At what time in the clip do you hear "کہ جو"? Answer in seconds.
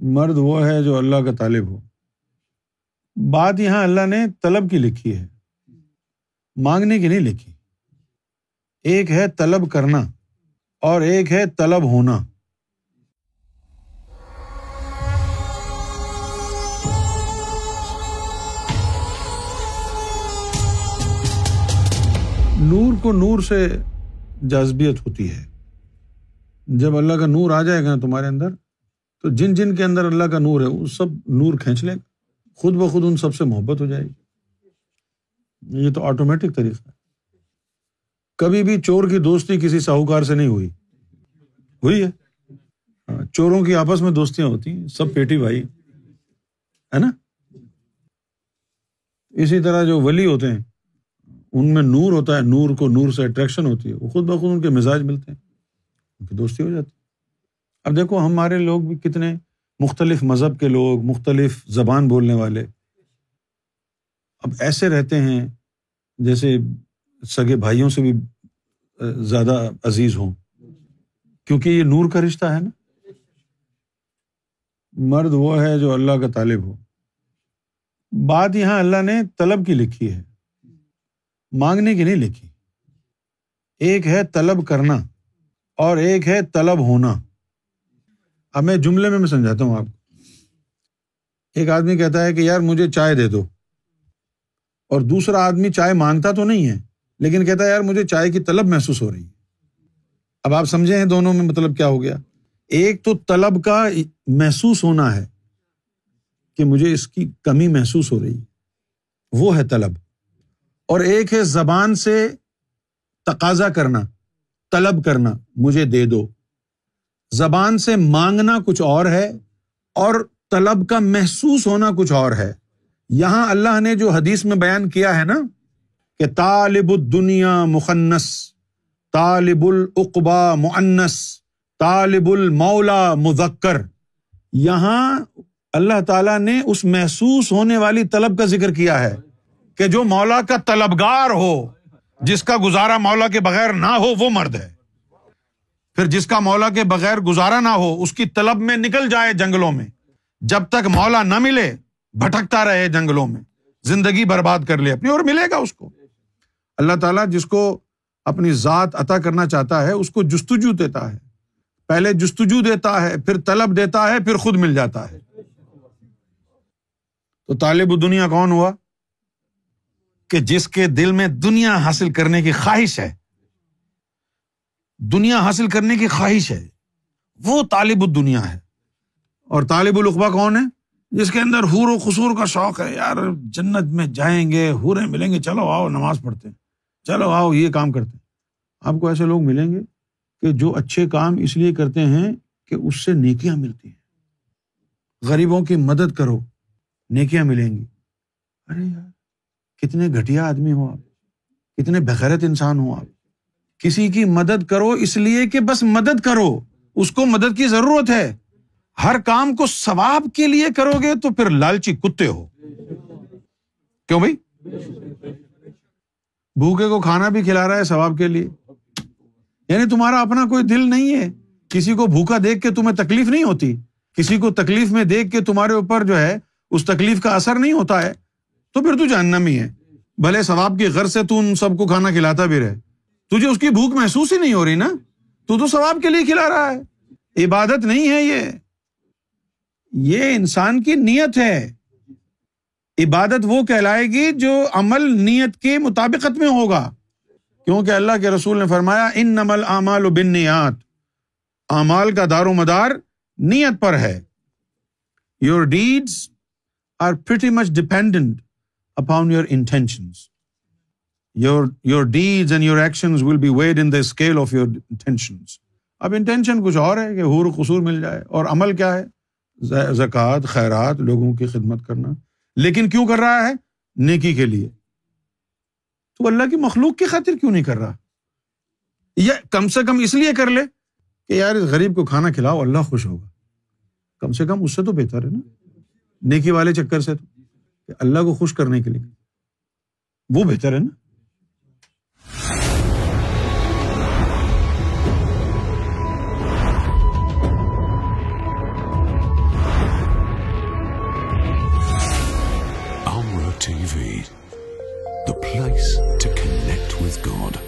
139.74-140.04, 190.40-190.74